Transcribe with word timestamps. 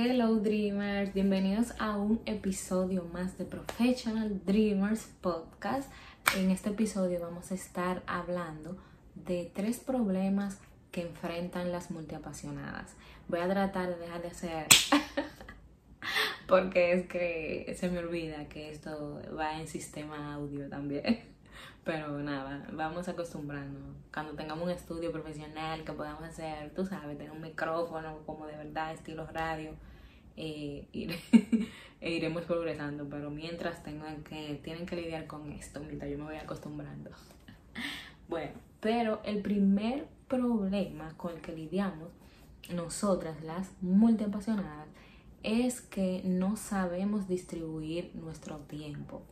Hello 0.00 0.36
Dreamers, 0.36 1.12
bienvenidos 1.12 1.74
a 1.80 1.96
un 1.96 2.22
episodio 2.24 3.02
más 3.12 3.36
de 3.36 3.44
Professional 3.44 4.40
Dreamers 4.46 5.10
Podcast. 5.20 5.90
En 6.36 6.52
este 6.52 6.70
episodio 6.70 7.18
vamos 7.18 7.50
a 7.50 7.56
estar 7.56 8.04
hablando 8.06 8.76
de 9.16 9.50
tres 9.52 9.80
problemas 9.80 10.60
que 10.92 11.02
enfrentan 11.02 11.72
las 11.72 11.90
multiapasionadas. 11.90 12.94
Voy 13.26 13.40
a 13.40 13.48
tratar 13.48 13.88
de 13.88 13.96
dejar 13.96 14.22
de 14.22 14.28
hacer 14.28 14.66
porque 16.46 16.92
es 16.92 17.08
que 17.08 17.74
se 17.76 17.90
me 17.90 17.98
olvida 17.98 18.48
que 18.48 18.70
esto 18.70 19.20
va 19.36 19.58
en 19.60 19.66
sistema 19.66 20.34
audio 20.34 20.68
también. 20.68 21.37
Pero 21.84 22.18
nada, 22.18 22.66
vamos 22.72 23.08
acostumbrando. 23.08 23.80
Cuando 24.12 24.34
tengamos 24.34 24.64
un 24.64 24.70
estudio 24.70 25.10
profesional 25.10 25.84
que 25.84 25.92
podamos 25.92 26.22
hacer, 26.22 26.70
tú 26.74 26.84
sabes, 26.84 27.16
tener 27.16 27.32
un 27.32 27.40
micrófono 27.40 28.18
como 28.26 28.46
de 28.46 28.56
verdad, 28.56 28.92
estilo 28.92 29.26
radio, 29.26 29.72
eh, 30.36 30.86
e 32.00 32.10
iremos 32.10 32.44
progresando. 32.44 33.08
Pero 33.08 33.30
mientras 33.30 33.82
tengan 33.82 34.22
que, 34.22 34.60
tienen 34.62 34.84
que 34.84 34.96
lidiar 34.96 35.26
con 35.26 35.50
esto, 35.52 35.80
mientras 35.80 36.10
yo 36.10 36.18
me 36.18 36.24
voy 36.24 36.36
acostumbrando. 36.36 37.10
Bueno, 38.28 38.52
pero 38.80 39.22
el 39.24 39.40
primer 39.40 40.06
problema 40.28 41.14
con 41.16 41.34
el 41.34 41.40
que 41.40 41.52
lidiamos 41.52 42.10
nosotras, 42.70 43.42
las 43.42 43.70
multiapasionadas, 43.80 44.86
es 45.42 45.80
que 45.80 46.20
no 46.24 46.56
sabemos 46.56 47.26
distribuir 47.26 48.10
nuestro 48.14 48.58
tiempo 48.58 49.22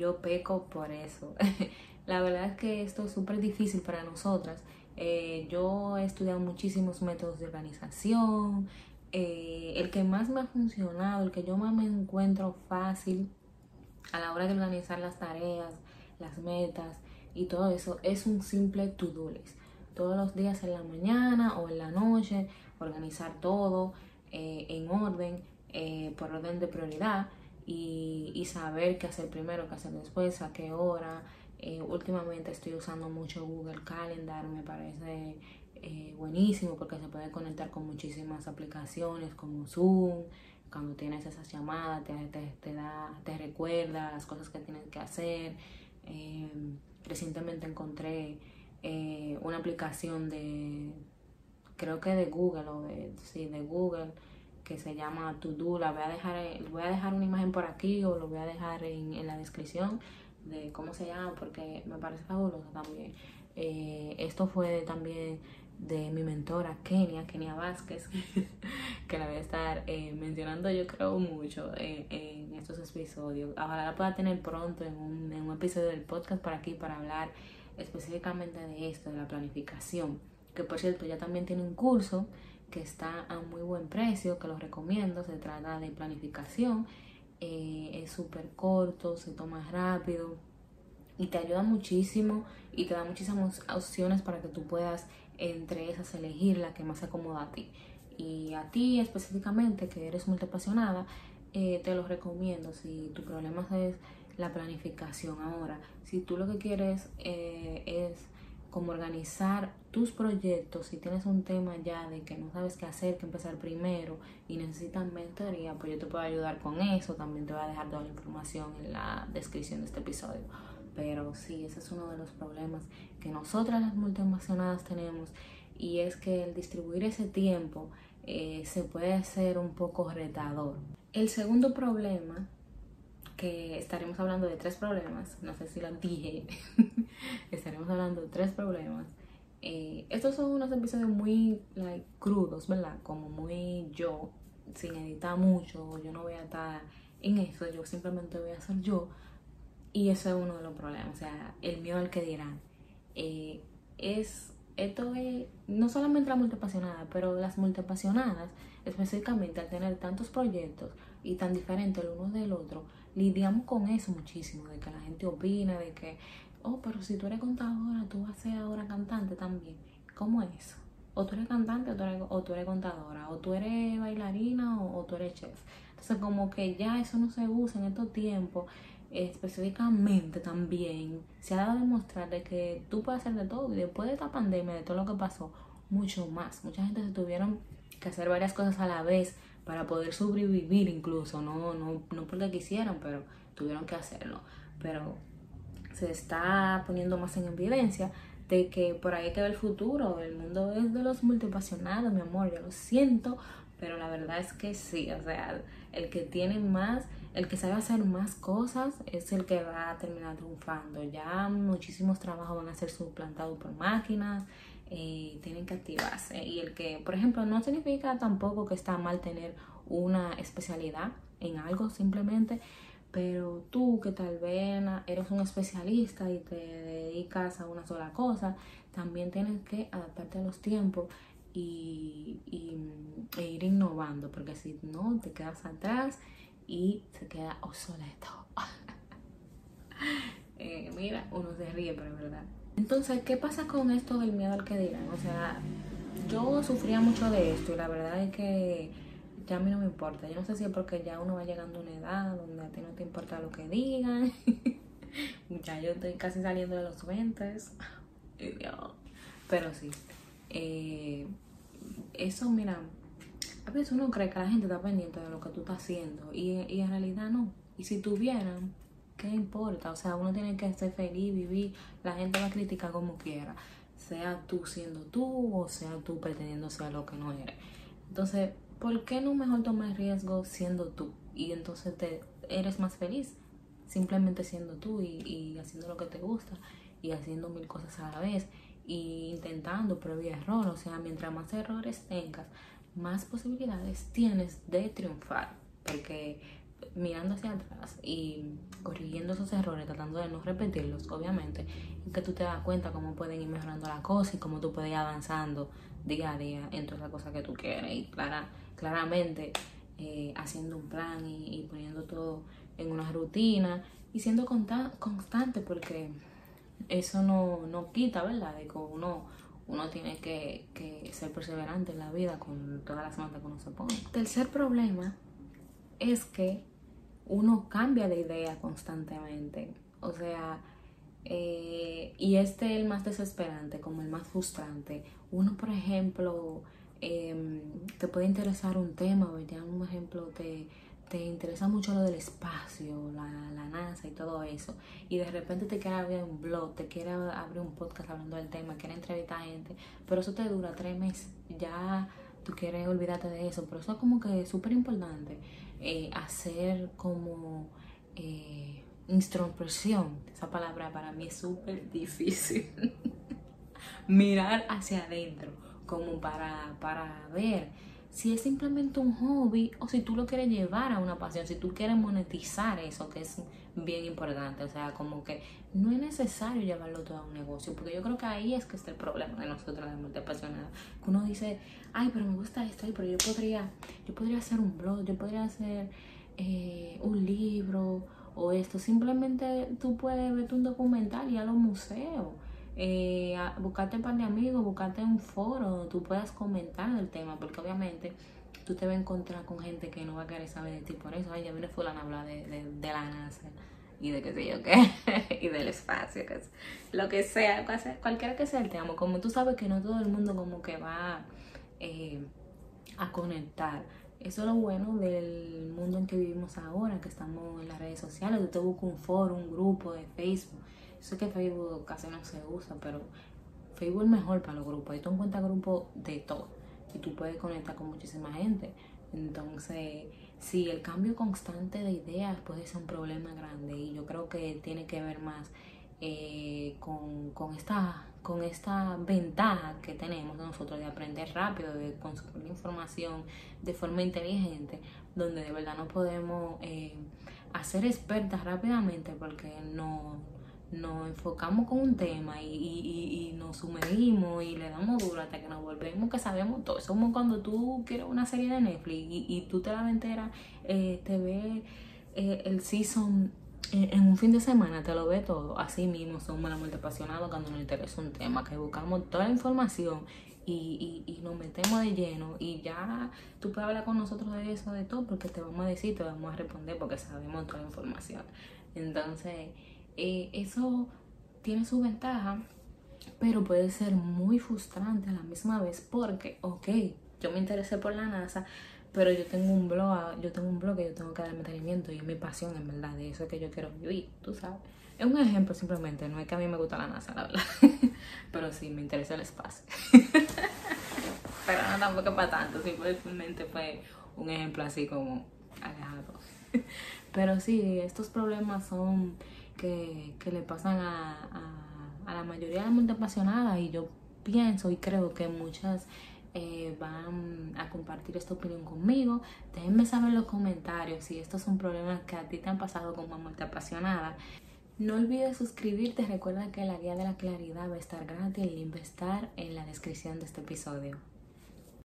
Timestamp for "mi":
66.12-66.22, 202.12-202.20, 492.02-492.14